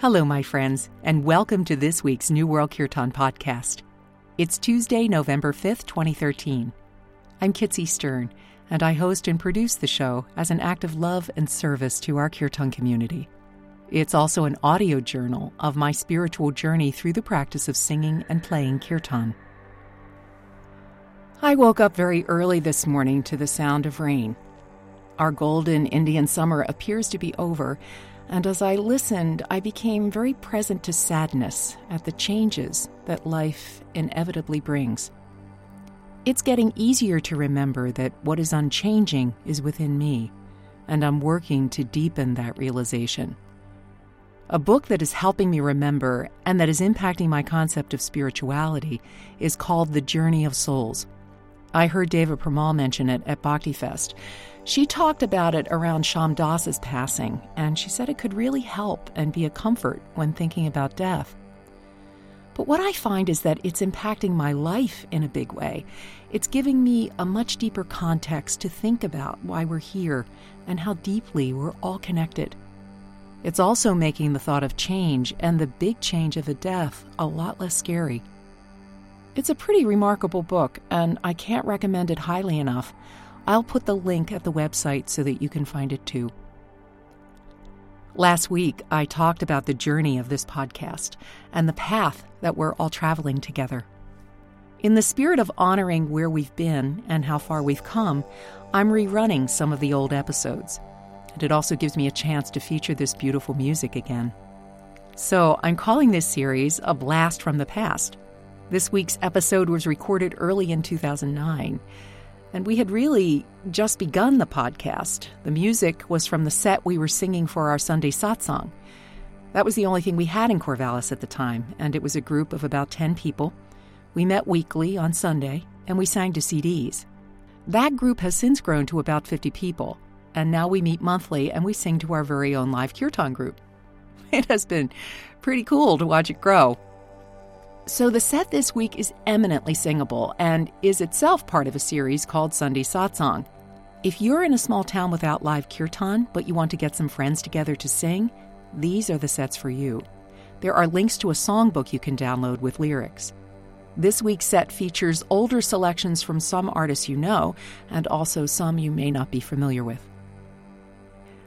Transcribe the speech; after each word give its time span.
Hello, 0.00 0.24
my 0.24 0.42
friends, 0.42 0.90
and 1.02 1.24
welcome 1.24 1.64
to 1.64 1.74
this 1.74 2.04
week's 2.04 2.30
New 2.30 2.46
World 2.46 2.70
Kirtan 2.70 3.10
podcast. 3.10 3.82
It's 4.38 4.56
Tuesday, 4.56 5.08
November 5.08 5.52
5th, 5.52 5.86
2013. 5.86 6.72
I'm 7.40 7.52
Kitsy 7.52 7.88
Stern, 7.88 8.32
and 8.70 8.84
I 8.84 8.92
host 8.92 9.26
and 9.26 9.40
produce 9.40 9.74
the 9.74 9.88
show 9.88 10.24
as 10.36 10.52
an 10.52 10.60
act 10.60 10.84
of 10.84 10.94
love 10.94 11.28
and 11.34 11.50
service 11.50 11.98
to 12.02 12.16
our 12.16 12.30
Kirtan 12.30 12.70
community. 12.70 13.28
It's 13.90 14.14
also 14.14 14.44
an 14.44 14.54
audio 14.62 15.00
journal 15.00 15.52
of 15.58 15.74
my 15.74 15.90
spiritual 15.90 16.52
journey 16.52 16.92
through 16.92 17.14
the 17.14 17.20
practice 17.20 17.66
of 17.66 17.76
singing 17.76 18.24
and 18.28 18.40
playing 18.40 18.78
Kirtan. 18.78 19.34
I 21.42 21.56
woke 21.56 21.80
up 21.80 21.96
very 21.96 22.24
early 22.26 22.60
this 22.60 22.86
morning 22.86 23.24
to 23.24 23.36
the 23.36 23.48
sound 23.48 23.84
of 23.84 23.98
rain. 23.98 24.36
Our 25.18 25.32
golden 25.32 25.86
Indian 25.86 26.28
summer 26.28 26.64
appears 26.68 27.08
to 27.08 27.18
be 27.18 27.34
over, 27.34 27.80
and 28.28 28.46
as 28.46 28.60
I 28.62 28.76
listened, 28.76 29.42
I 29.50 29.60
became 29.60 30.10
very 30.10 30.34
present 30.34 30.82
to 30.84 30.92
sadness 30.92 31.76
at 31.90 32.04
the 32.04 32.12
changes 32.12 32.88
that 33.06 33.26
life 33.26 33.82
inevitably 33.94 34.60
brings. 34.60 35.10
It's 36.24 36.42
getting 36.42 36.72
easier 36.76 37.20
to 37.20 37.36
remember 37.36 37.90
that 37.92 38.12
what 38.22 38.38
is 38.38 38.52
unchanging 38.52 39.34
is 39.46 39.62
within 39.62 39.96
me, 39.96 40.30
and 40.86 41.02
I'm 41.02 41.20
working 41.20 41.70
to 41.70 41.84
deepen 41.84 42.34
that 42.34 42.58
realization. 42.58 43.34
A 44.50 44.58
book 44.58 44.88
that 44.88 45.02
is 45.02 45.12
helping 45.12 45.50
me 45.50 45.60
remember 45.60 46.28
and 46.46 46.58
that 46.58 46.68
is 46.68 46.80
impacting 46.80 47.28
my 47.28 47.42
concept 47.42 47.92
of 47.92 48.00
spirituality 48.00 49.00
is 49.38 49.56
called 49.56 49.92
The 49.92 50.00
Journey 50.00 50.44
of 50.44 50.56
Souls. 50.56 51.06
I 51.74 51.86
heard 51.86 52.08
Deva 52.08 52.36
Premal 52.36 52.74
mention 52.74 53.10
it 53.10 53.22
at 53.26 53.42
Bhakti 53.42 53.74
Fest. 53.74 54.14
She 54.68 54.84
talked 54.84 55.22
about 55.22 55.54
it 55.54 55.66
around 55.70 56.04
Shyam 56.04 56.34
Das's 56.34 56.78
passing, 56.80 57.40
and 57.56 57.78
she 57.78 57.88
said 57.88 58.10
it 58.10 58.18
could 58.18 58.34
really 58.34 58.60
help 58.60 59.08
and 59.14 59.32
be 59.32 59.46
a 59.46 59.50
comfort 59.50 60.02
when 60.14 60.34
thinking 60.34 60.66
about 60.66 60.94
death. 60.94 61.34
But 62.52 62.68
what 62.68 62.78
I 62.78 62.92
find 62.92 63.30
is 63.30 63.40
that 63.40 63.60
it's 63.64 63.80
impacting 63.80 64.32
my 64.32 64.52
life 64.52 65.06
in 65.10 65.24
a 65.24 65.28
big 65.28 65.54
way. 65.54 65.86
It's 66.32 66.46
giving 66.46 66.84
me 66.84 67.10
a 67.18 67.24
much 67.24 67.56
deeper 67.56 67.82
context 67.82 68.60
to 68.60 68.68
think 68.68 69.04
about 69.04 69.42
why 69.42 69.64
we're 69.64 69.78
here 69.78 70.26
and 70.66 70.78
how 70.78 70.94
deeply 70.94 71.54
we're 71.54 71.74
all 71.82 71.98
connected. 71.98 72.54
It's 73.44 73.60
also 73.60 73.94
making 73.94 74.34
the 74.34 74.38
thought 74.38 74.64
of 74.64 74.76
change 74.76 75.34
and 75.40 75.58
the 75.58 75.66
big 75.66 75.98
change 76.00 76.36
of 76.36 76.46
a 76.46 76.52
death 76.52 77.06
a 77.18 77.24
lot 77.24 77.58
less 77.58 77.74
scary. 77.74 78.22
It's 79.34 79.48
a 79.48 79.54
pretty 79.54 79.86
remarkable 79.86 80.42
book, 80.42 80.80
and 80.90 81.18
I 81.24 81.32
can't 81.32 81.64
recommend 81.64 82.10
it 82.10 82.18
highly 82.18 82.58
enough. 82.58 82.92
I'll 83.48 83.62
put 83.62 83.86
the 83.86 83.96
link 83.96 84.30
at 84.30 84.44
the 84.44 84.52
website 84.52 85.08
so 85.08 85.22
that 85.22 85.40
you 85.40 85.48
can 85.48 85.64
find 85.64 85.90
it 85.90 86.04
too. 86.04 86.28
Last 88.14 88.50
week, 88.50 88.82
I 88.90 89.06
talked 89.06 89.42
about 89.42 89.64
the 89.64 89.72
journey 89.72 90.18
of 90.18 90.28
this 90.28 90.44
podcast 90.44 91.16
and 91.54 91.66
the 91.66 91.72
path 91.72 92.24
that 92.42 92.58
we're 92.58 92.74
all 92.74 92.90
traveling 92.90 93.40
together. 93.40 93.86
In 94.80 94.94
the 94.94 95.00
spirit 95.00 95.38
of 95.38 95.50
honoring 95.56 96.10
where 96.10 96.28
we've 96.28 96.54
been 96.56 97.02
and 97.08 97.24
how 97.24 97.38
far 97.38 97.62
we've 97.62 97.82
come, 97.82 98.22
I'm 98.74 98.90
rerunning 98.90 99.48
some 99.48 99.72
of 99.72 99.80
the 99.80 99.94
old 99.94 100.12
episodes. 100.12 100.78
And 101.32 101.42
it 101.42 101.50
also 101.50 101.74
gives 101.74 101.96
me 101.96 102.06
a 102.06 102.10
chance 102.10 102.50
to 102.50 102.60
feature 102.60 102.94
this 102.94 103.14
beautiful 103.14 103.54
music 103.54 103.96
again. 103.96 104.30
So 105.16 105.58
I'm 105.62 105.76
calling 105.76 106.10
this 106.10 106.26
series 106.26 106.80
A 106.82 106.92
Blast 106.92 107.40
from 107.40 107.56
the 107.56 107.64
Past. 107.64 108.18
This 108.68 108.92
week's 108.92 109.18
episode 109.22 109.70
was 109.70 109.86
recorded 109.86 110.34
early 110.36 110.70
in 110.70 110.82
2009. 110.82 111.80
And 112.52 112.66
we 112.66 112.76
had 112.76 112.90
really 112.90 113.44
just 113.70 113.98
begun 113.98 114.38
the 114.38 114.46
podcast. 114.46 115.28
The 115.44 115.50
music 115.50 116.08
was 116.08 116.26
from 116.26 116.44
the 116.44 116.50
set 116.50 116.84
we 116.84 116.98
were 116.98 117.08
singing 117.08 117.46
for 117.46 117.70
our 117.70 117.78
Sunday 117.78 118.10
satsang. 118.10 118.70
That 119.52 119.64
was 119.64 119.74
the 119.74 119.86
only 119.86 120.00
thing 120.00 120.16
we 120.16 120.24
had 120.26 120.50
in 120.50 120.60
Corvallis 120.60 121.12
at 121.12 121.20
the 121.20 121.26
time, 121.26 121.74
and 121.78 121.94
it 121.94 122.02
was 122.02 122.16
a 122.16 122.20
group 122.20 122.52
of 122.52 122.64
about 122.64 122.90
10 122.90 123.14
people. 123.14 123.52
We 124.14 124.24
met 124.24 124.46
weekly 124.46 124.96
on 124.96 125.12
Sunday, 125.12 125.64
and 125.86 125.98
we 125.98 126.06
sang 126.06 126.32
to 126.34 126.40
CDs. 126.40 127.06
That 127.66 127.96
group 127.96 128.20
has 128.20 128.34
since 128.34 128.60
grown 128.60 128.86
to 128.86 128.98
about 128.98 129.26
50 129.26 129.50
people, 129.50 129.98
and 130.34 130.50
now 130.50 130.68
we 130.68 130.80
meet 130.80 131.00
monthly 131.00 131.50
and 131.50 131.64
we 131.64 131.72
sing 131.72 131.98
to 131.98 132.12
our 132.12 132.24
very 132.24 132.54
own 132.54 132.70
live 132.70 132.94
kirtan 132.94 133.32
group. 133.32 133.60
It 134.32 134.44
has 134.46 134.66
been 134.66 134.90
pretty 135.40 135.64
cool 135.64 135.96
to 135.96 136.06
watch 136.06 136.28
it 136.28 136.40
grow. 136.40 136.78
So, 137.88 138.10
the 138.10 138.20
set 138.20 138.50
this 138.50 138.74
week 138.74 138.98
is 138.98 139.14
eminently 139.26 139.72
singable 139.72 140.34
and 140.38 140.70
is 140.82 141.00
itself 141.00 141.46
part 141.46 141.66
of 141.66 141.74
a 141.74 141.78
series 141.78 142.26
called 142.26 142.52
Sunday 142.52 142.82
Satsang. 142.82 143.46
If 144.02 144.20
you're 144.20 144.44
in 144.44 144.52
a 144.52 144.58
small 144.58 144.84
town 144.84 145.10
without 145.10 145.42
live 145.42 145.70
kirtan, 145.70 146.28
but 146.34 146.46
you 146.46 146.52
want 146.52 146.70
to 146.72 146.76
get 146.76 146.94
some 146.94 147.08
friends 147.08 147.40
together 147.40 147.74
to 147.76 147.88
sing, 147.88 148.30
these 148.74 149.08
are 149.08 149.16
the 149.16 149.26
sets 149.26 149.56
for 149.56 149.70
you. 149.70 150.02
There 150.60 150.74
are 150.74 150.86
links 150.86 151.16
to 151.18 151.30
a 151.30 151.32
songbook 151.32 151.94
you 151.94 151.98
can 151.98 152.14
download 152.14 152.60
with 152.60 152.78
lyrics. 152.78 153.32
This 153.96 154.20
week's 154.20 154.44
set 154.44 154.70
features 154.70 155.24
older 155.30 155.62
selections 155.62 156.22
from 156.22 156.40
some 156.40 156.70
artists 156.74 157.08
you 157.08 157.16
know, 157.16 157.56
and 157.88 158.06
also 158.08 158.44
some 158.44 158.76
you 158.76 158.90
may 158.90 159.10
not 159.10 159.30
be 159.30 159.40
familiar 159.40 159.82
with. 159.82 160.06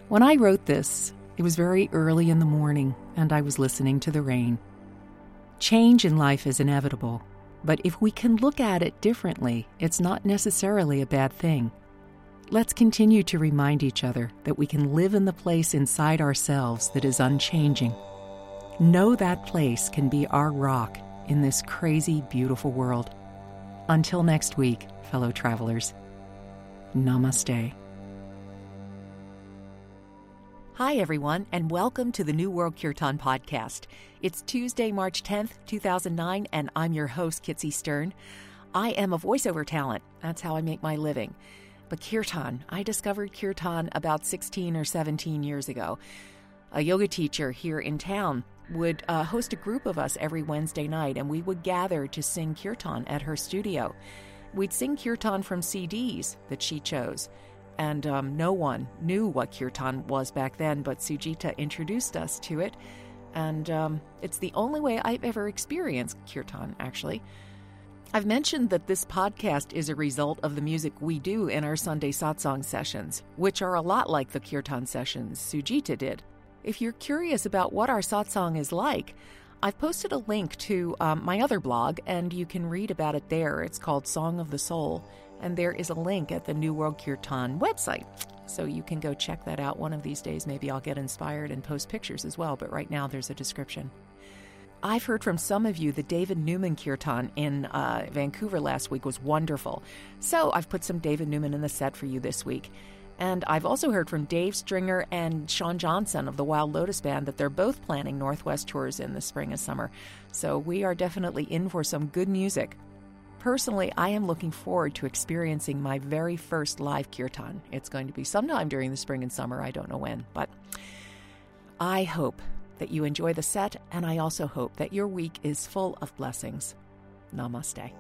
When 0.08 0.24
I 0.24 0.38
wrote 0.38 0.66
this, 0.66 1.14
it 1.38 1.44
was 1.44 1.56
very 1.56 1.88
early 1.94 2.32
in 2.32 2.40
the 2.40 2.46
morning, 2.46 2.96
and 3.16 3.32
I 3.32 3.42
was 3.42 3.60
listening 3.60 4.00
to 4.00 4.12
the 4.12 4.24
rain. 4.24 4.58
Change 5.62 6.06
in 6.06 6.18
life 6.18 6.48
is 6.48 6.60
inevitable, 6.60 7.22
but 7.64 7.80
if 7.84 8.02
we 8.02 8.10
can 8.10 8.38
look 8.38 8.60
at 8.60 8.82
it 8.82 9.00
differently, 9.00 9.68
it's 9.80 10.00
not 10.00 10.26
necessarily 10.26 11.02
a 11.02 11.06
bad 11.06 11.32
thing. 11.32 11.70
Let's 12.50 12.74
continue 12.74 13.22
to 13.22 13.38
remind 13.38 13.84
each 13.84 14.04
other 14.04 14.32
that 14.44 14.58
we 14.58 14.66
can 14.66 14.96
live 14.96 15.14
in 15.14 15.24
the 15.24 15.32
place 15.32 15.76
inside 15.76 16.20
ourselves 16.20 16.90
that 16.96 17.06
is 17.06 17.20
unchanging. 17.20 17.94
Know 18.80 19.16
that 19.16 19.46
place 19.46 19.88
can 19.88 20.10
be 20.10 20.26
our 20.28 20.52
rock 20.52 20.98
in 21.28 21.44
this 21.44 21.62
crazy, 21.62 22.24
beautiful 22.32 22.72
world. 22.72 23.14
Until 23.88 24.24
next 24.24 24.58
week, 24.58 24.88
fellow 25.12 25.32
travelers, 25.32 25.94
namaste. 26.96 27.72
Hi, 30.84 30.96
everyone, 30.96 31.46
and 31.52 31.70
welcome 31.70 32.12
to 32.14 32.24
the 32.24 32.34
New 32.34 32.50
World 32.50 32.76
Kirtan 32.76 33.20
podcast. 33.20 33.82
It's 34.24 34.42
Tuesday, 34.42 34.92
March 34.92 35.22
10th, 35.22 35.52
2009, 35.68 36.48
and 36.52 36.72
I'm 36.76 36.92
your 36.92 37.06
host, 37.06 37.44
Kitsy 37.44 37.72
Stern. 37.72 38.16
I 38.74 38.90
am 38.90 39.14
a 39.14 39.20
voiceover 39.20 39.64
talent. 39.64 40.04
That's 40.24 40.42
how 40.42 40.56
I 40.56 40.64
make 40.64 40.82
my 40.82 40.96
living. 40.96 41.36
But 41.88 42.02
Kirtan, 42.02 42.66
I 42.68 42.82
discovered 42.82 43.32
Kirtan 43.32 43.90
about 43.92 44.26
16 44.26 44.76
or 44.76 44.84
17 44.84 45.44
years 45.44 45.70
ago. 45.70 46.00
A 46.72 46.82
yoga 46.82 47.08
teacher 47.08 47.52
here 47.52 47.80
in 47.80 48.00
town 48.00 48.44
would 48.72 49.04
uh, 49.08 49.24
host 49.24 49.54
a 49.54 49.58
group 49.58 49.86
of 49.86 50.00
us 50.00 50.18
every 50.20 50.42
Wednesday 50.42 50.88
night, 50.88 51.16
and 51.16 51.30
we 51.30 51.44
would 51.44 51.62
gather 51.62 52.08
to 52.08 52.24
sing 52.24 52.56
Kirtan 52.56 53.08
at 53.08 53.22
her 53.22 53.36
studio. 53.36 53.94
We'd 54.56 54.74
sing 54.74 54.98
Kirtan 54.98 55.44
from 55.44 55.62
CDs 55.62 56.38
that 56.50 56.64
she 56.64 56.80
chose 56.80 57.30
and 57.78 58.06
um, 58.08 58.38
no 58.38 58.54
one 58.54 58.88
knew 59.02 59.28
what 59.28 59.52
kirtan 59.52 60.06
was 60.08 60.32
back 60.32 60.58
then, 60.58 60.82
but 60.82 61.00
Sujita 61.00 61.58
introduced 61.58 62.18
us 62.18 62.40
to 62.42 62.60
it, 62.60 62.76
and 63.34 63.70
um, 63.70 64.02
it's 64.22 64.38
the 64.38 64.52
only 64.56 64.80
way 64.80 65.00
I've 65.00 65.24
ever 65.24 65.48
experienced 65.48 66.18
kirtan, 66.32 66.76
actually. 66.80 67.22
I've 68.14 68.26
mentioned 68.26 68.70
that 68.72 68.88
this 68.88 69.06
podcast 69.06 69.72
is 69.72 69.88
a 69.88 69.96
result 69.96 70.40
of 70.44 70.56
the 70.56 70.62
music 70.62 70.92
we 71.00 71.18
do 71.18 71.48
in 71.48 71.64
our 71.64 71.78
Sunday 71.78 72.12
satsang 72.12 72.64
sessions, 72.64 73.24
which 73.38 73.62
are 73.62 73.76
a 73.76 73.82
lot 73.82 74.10
like 74.10 74.32
the 74.32 74.40
kirtan 74.42 74.86
sessions 74.86 75.40
Sujita 75.40 75.98
did. 75.98 76.22
If 76.64 76.82
you're 76.82 76.92
curious 76.92 77.46
about 77.46 77.72
what 77.72 77.90
our 77.90 78.02
satsang 78.02 78.58
is 78.58 78.74
like, 78.74 79.16
I've 79.64 79.78
posted 79.78 80.12
a 80.12 80.18
link 80.18 80.58
to 80.58 80.96
um, 81.00 81.24
my 81.24 81.40
other 81.40 81.60
blog, 81.60 82.00
and 82.06 82.34
you 82.34 82.46
can 82.46 82.66
read 82.66 82.92
about 82.92 83.16
it 83.16 83.30
there. 83.30 83.62
It's 83.62 83.80
called 83.80 84.08
Song 84.08 84.40
of 84.40 84.52
the 84.52 84.60
Soul, 84.60 85.06
and 85.42 85.58
there 85.58 85.74
is 85.74 85.90
a 85.90 85.94
link 85.94 86.32
at 86.32 86.46
the 86.46 86.54
New 86.54 86.74
World 86.74 87.02
Kirtan 87.04 87.60
website. 87.60 88.06
So 88.46 88.66
you 88.66 88.84
can 88.84 89.00
go 89.00 89.14
check 89.14 89.46
that 89.46 89.60
out 89.60 89.80
one 89.80 89.94
of 89.94 90.04
these 90.04 90.22
days. 90.22 90.46
Maybe 90.46 90.70
I'll 90.70 90.80
get 90.80 90.98
inspired 90.98 91.52
and 91.52 91.64
post 91.64 91.90
pictures 91.90 92.26
as 92.26 92.38
well, 92.38 92.56
but 92.56 92.72
right 92.72 92.90
now 92.90 93.08
there's 93.08 93.30
a 93.30 93.36
description. 93.36 93.90
I've 94.84 95.06
heard 95.06 95.24
from 95.24 95.38
some 95.38 95.66
of 95.66 95.78
you 95.78 95.92
the 95.92 96.04
David 96.04 96.38
Newman 96.40 96.76
Kirtan 96.76 97.32
in 97.36 97.66
uh, 97.66 98.08
Vancouver 98.12 98.60
last 98.60 98.90
week 98.90 99.06
was 99.06 99.22
wonderful. 99.22 99.84
So 100.20 100.52
I've 100.52 100.70
put 100.70 100.84
some 100.84 100.98
David 100.98 101.28
Newman 101.28 101.54
in 101.54 101.62
the 101.62 101.70
set 101.70 101.96
for 101.96 102.08
you 102.08 102.20
this 102.20 102.46
week. 102.46 102.72
And 103.20 103.44
I've 103.46 103.68
also 103.68 103.92
heard 103.92 104.10
from 104.10 104.26
Dave 104.26 104.56
Stringer 104.56 105.06
and 105.12 105.48
Sean 105.50 105.78
Johnson 105.78 106.28
of 106.28 106.38
the 106.38 106.44
Wild 106.44 106.74
Lotus 106.74 107.00
Band 107.02 107.28
that 107.28 107.38
they're 107.38 107.52
both 107.52 107.86
planning 107.86 108.18
Northwest 108.18 108.68
tours 108.68 109.00
in 109.00 109.14
the 109.14 109.22
spring 109.22 109.52
and 109.52 109.60
summer. 109.60 109.92
So 110.32 110.58
we 110.58 110.84
are 110.84 110.96
definitely 110.96 111.44
in 111.44 111.70
for 111.70 111.84
some 111.84 112.08
good 112.08 112.28
music. 112.28 112.76
Personally, 113.42 113.92
I 113.98 114.10
am 114.10 114.28
looking 114.28 114.52
forward 114.52 114.94
to 114.96 115.08
experiencing 115.08 115.82
my 115.82 115.98
very 115.98 116.38
first 116.38 116.80
live 116.80 117.10
kirtan. 117.10 117.60
It's 117.72 117.90
going 117.90 118.06
to 118.06 118.14
be 118.14 118.24
sometime 118.24 118.70
during 118.70 118.92
the 118.92 118.98
spring 118.98 119.24
and 119.24 119.34
summer, 119.34 119.64
I 119.64 119.72
don't 119.72 119.90
know 119.90 119.98
when, 119.98 120.28
but 120.36 120.48
I 121.80 122.04
hope 122.04 122.40
that 122.78 122.92
you 122.92 123.04
enjoy 123.04 123.34
the 123.34 123.42
set, 123.42 123.78
and 123.92 124.06
I 124.06 124.20
also 124.20 124.46
hope 124.46 124.76
that 124.76 124.94
your 124.94 125.08
week 125.08 125.40
is 125.42 125.66
full 125.66 125.98
of 126.04 126.16
blessings. 126.18 126.76
Namaste. 127.36 127.92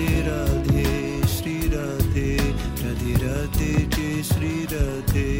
े 0.00 0.06
राधे 0.06 1.28
श्रीराधे 1.28 2.36
राधिधे 2.82 3.86
ते 3.86 4.22
Shri Radhe 4.22 5.39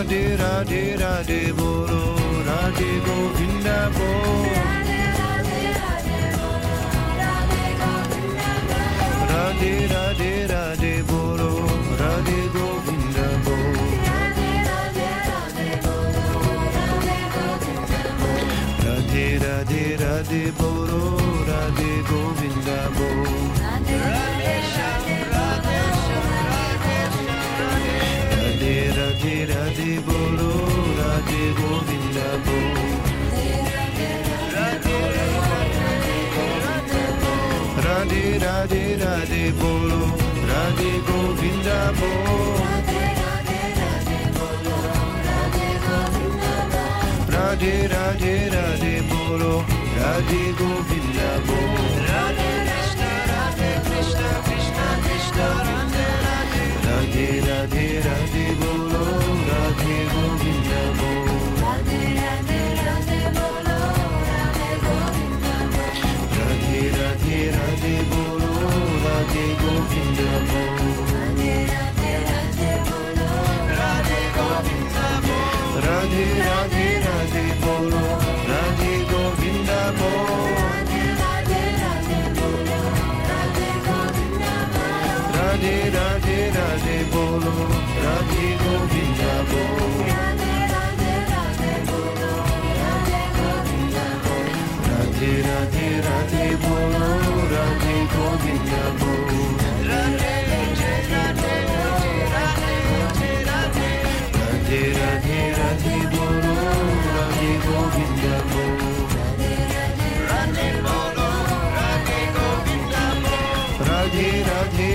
Radhe 0.00 0.34
Radhe 0.38 0.96
Radhe 0.98 1.52
Boro 1.52 2.16
Radhe 2.46 3.04
Govinda 3.04 3.90
Boro 3.92 4.69
Radhe 47.60 47.88
Radhe 47.88 48.48
Radhe 48.48 49.02
Bolo. 49.02 49.62
Radhe 49.98 50.52
Govinda 50.56 51.30
Bolo. 51.46 51.79
Radhe 114.12 114.42
Radhe 114.42 114.89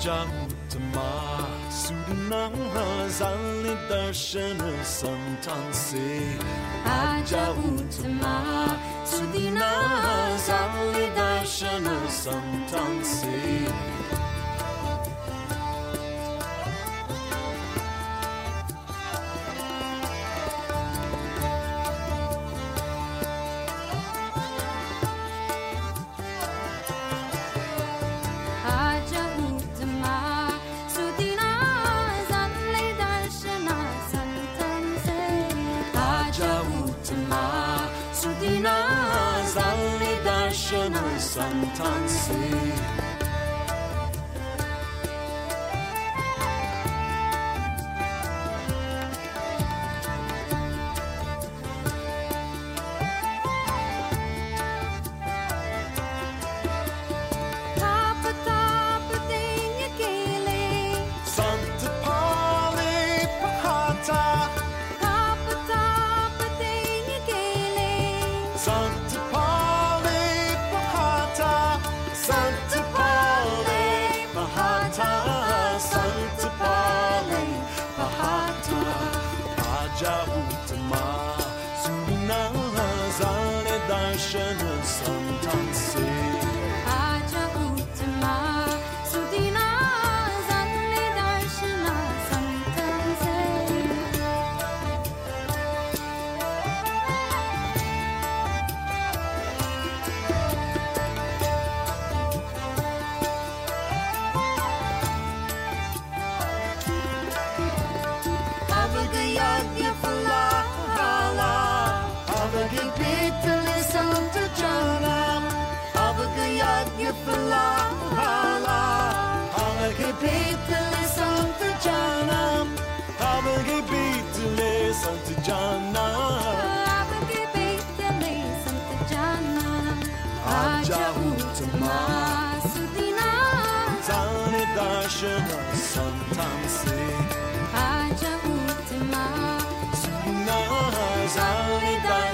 Jamtama 0.00 1.46
Sudanha 1.68 2.86
Zali 3.18 3.74
Darshana 3.88 4.72
Santansi 4.82 6.38
Aja 6.86 7.52
Utama 7.52 8.36
Sudanha 9.04 9.70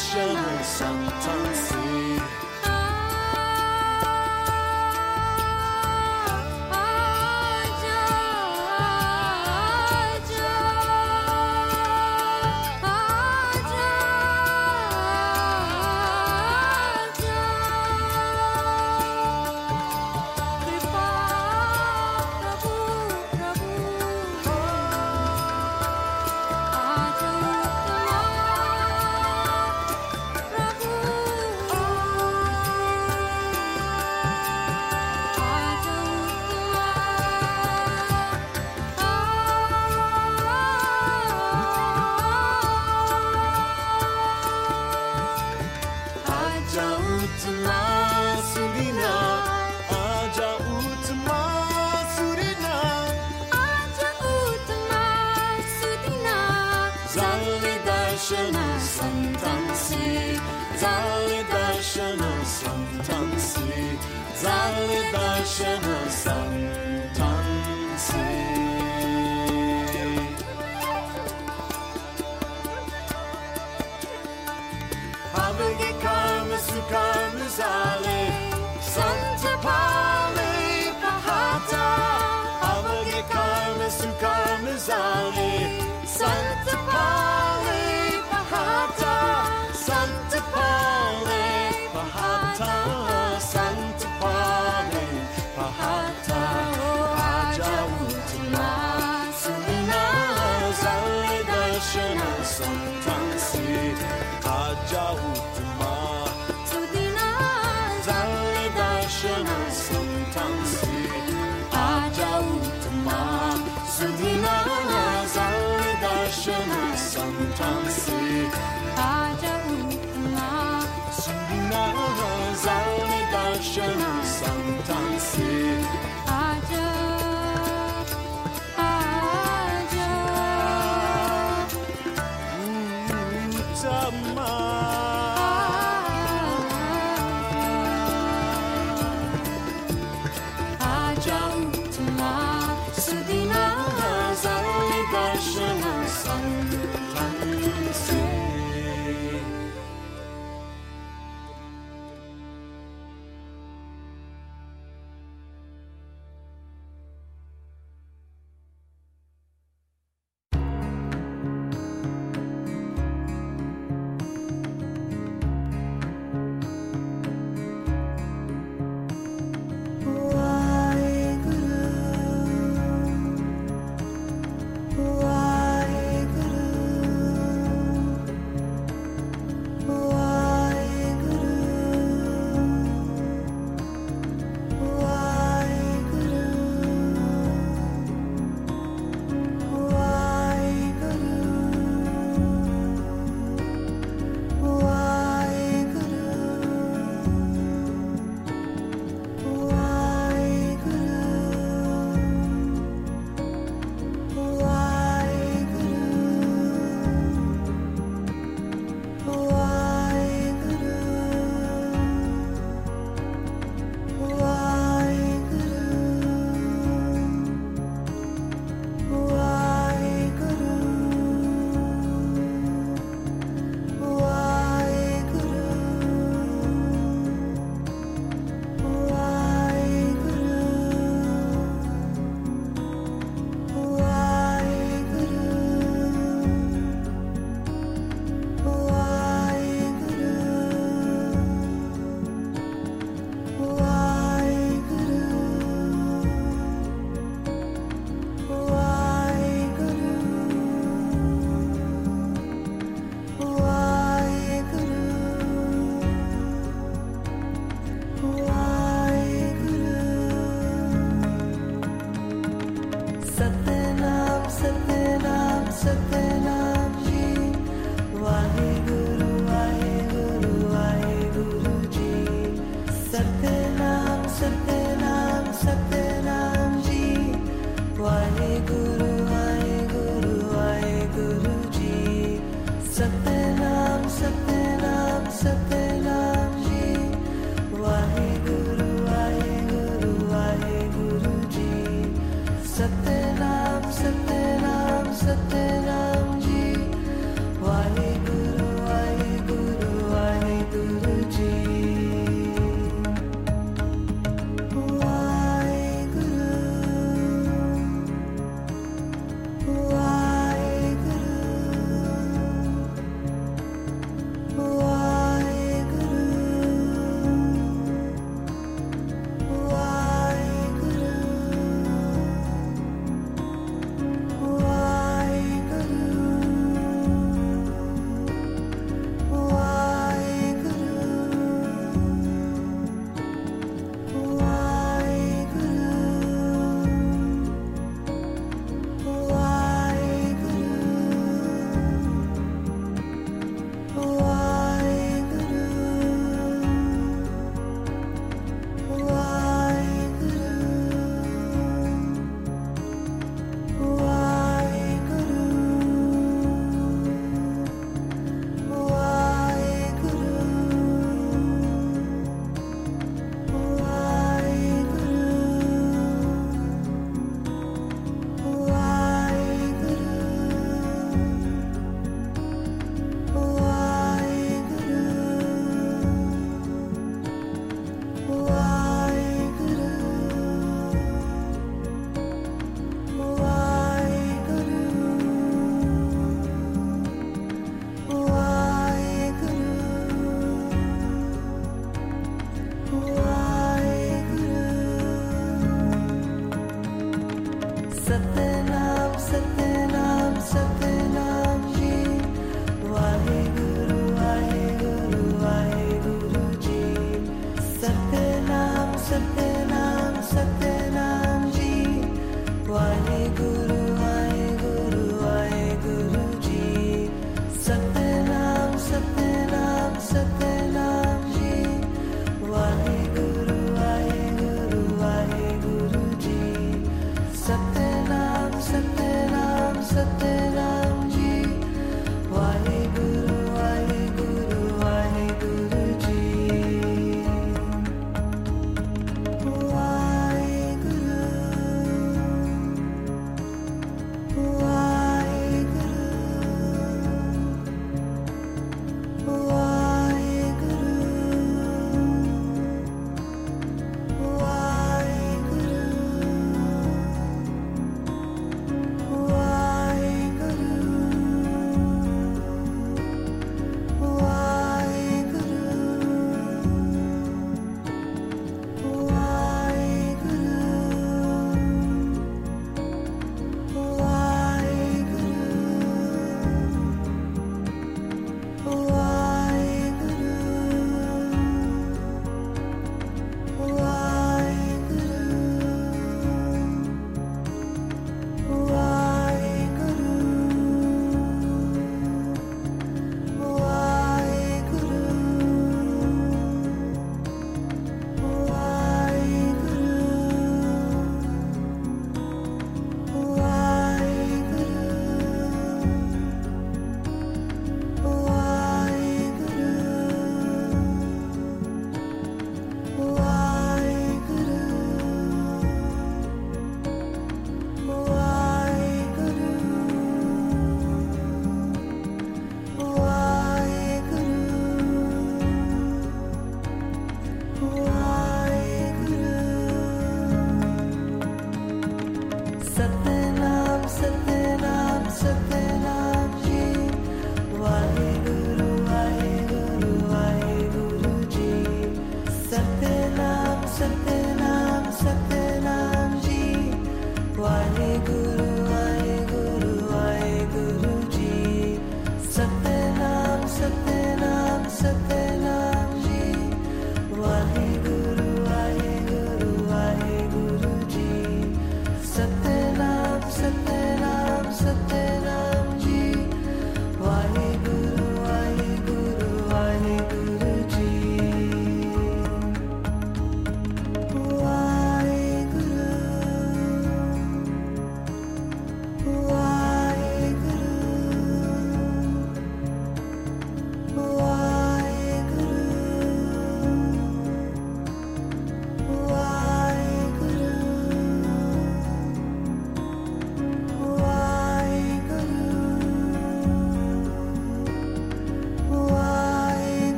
shoulders 0.00 0.66
sometimes. 0.66 1.49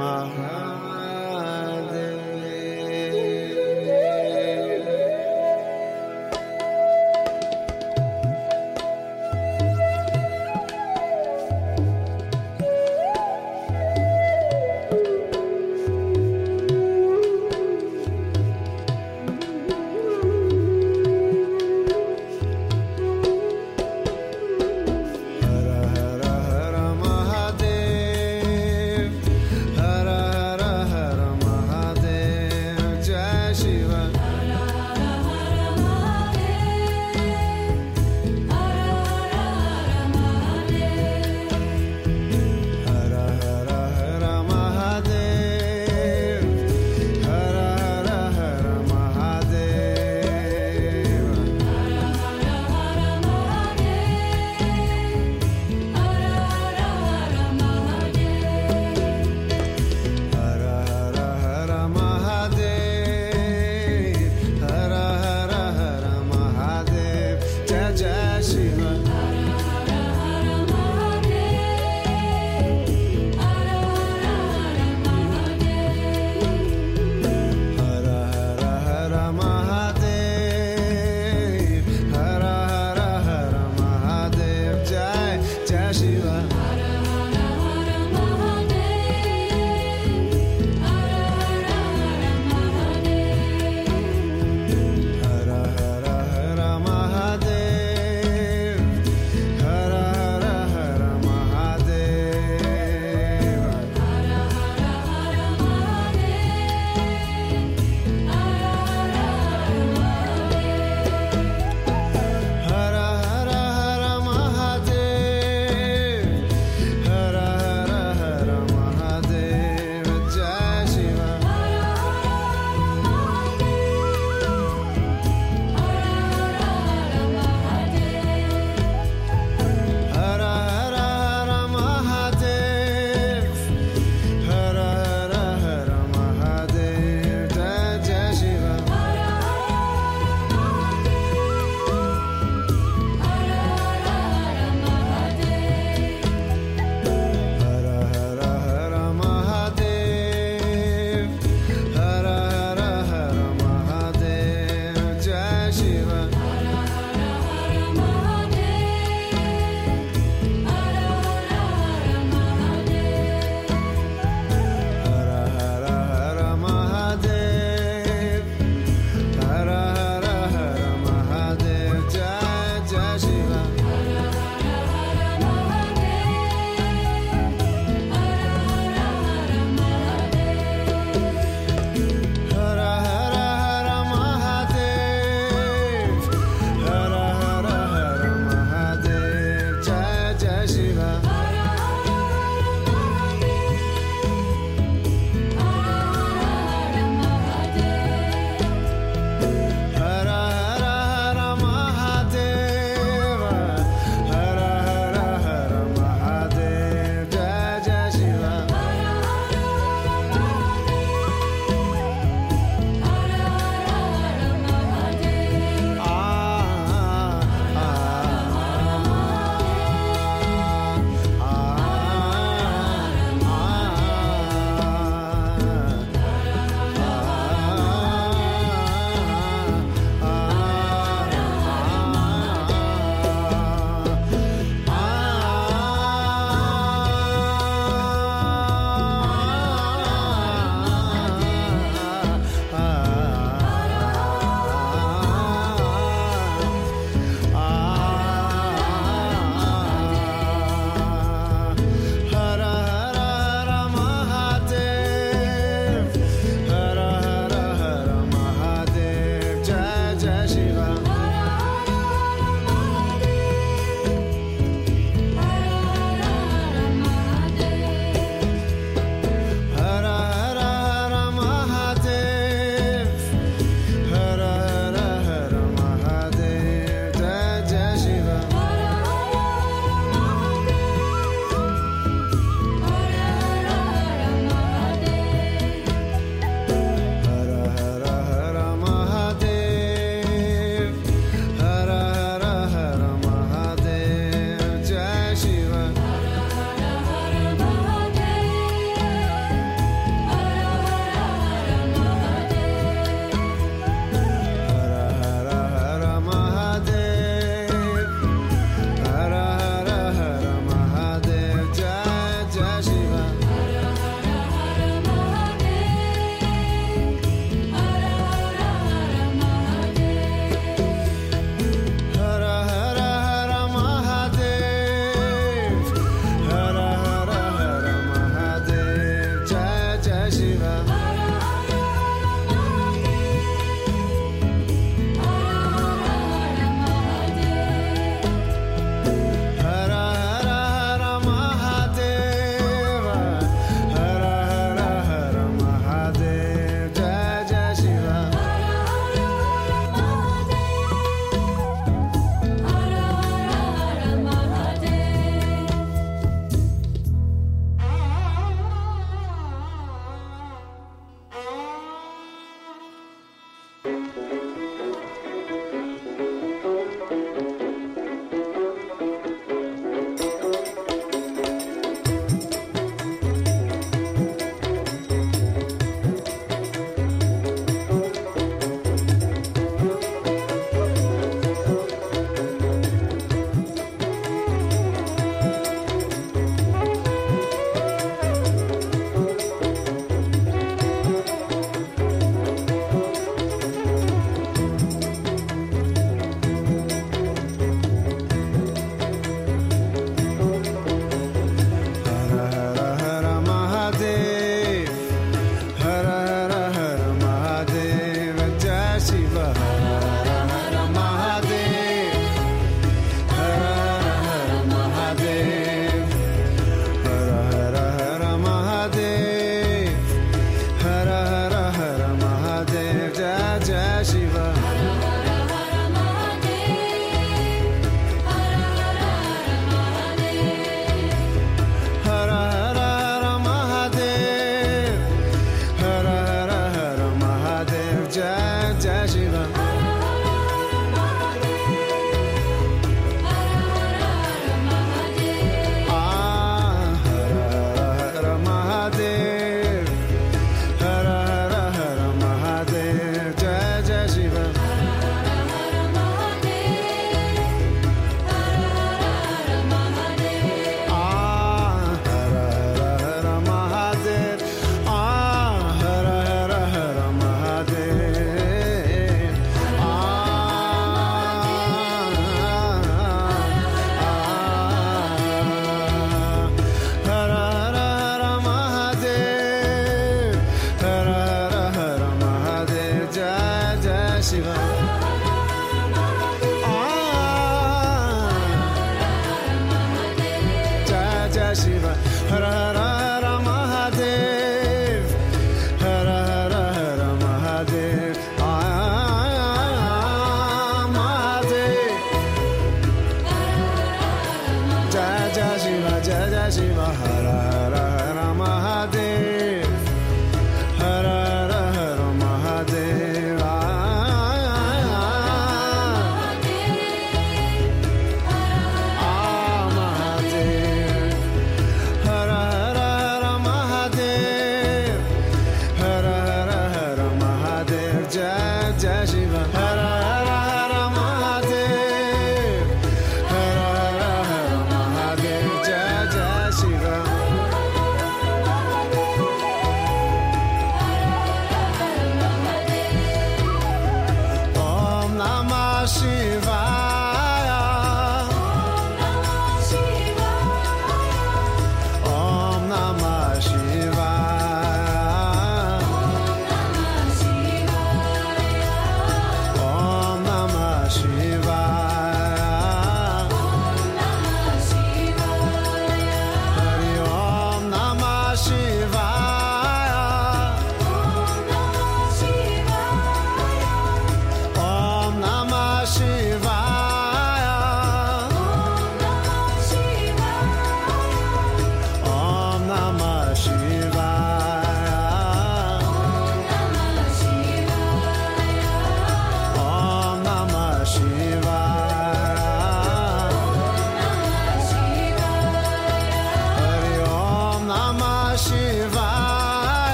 Hara 0.00 0.59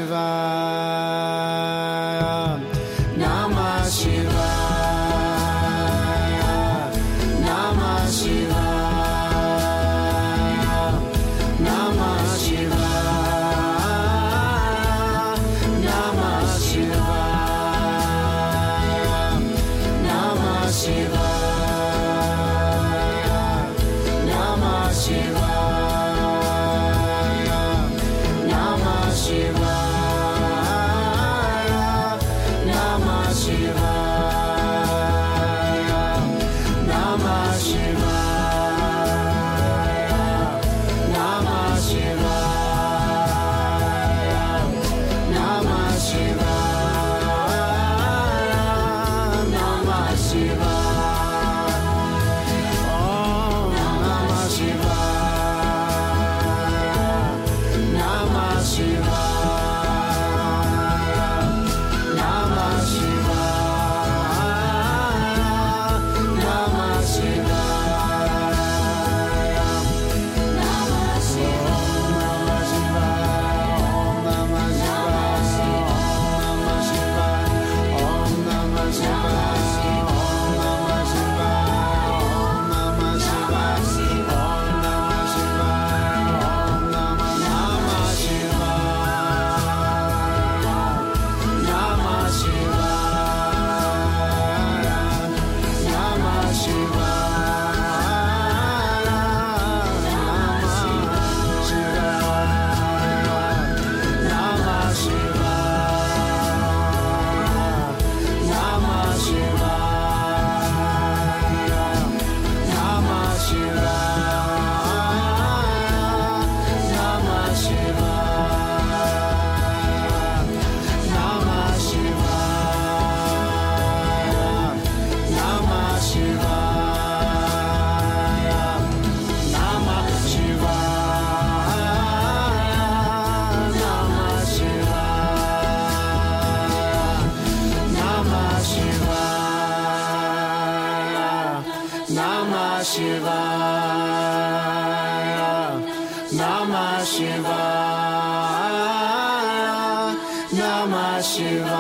you 151.39 151.78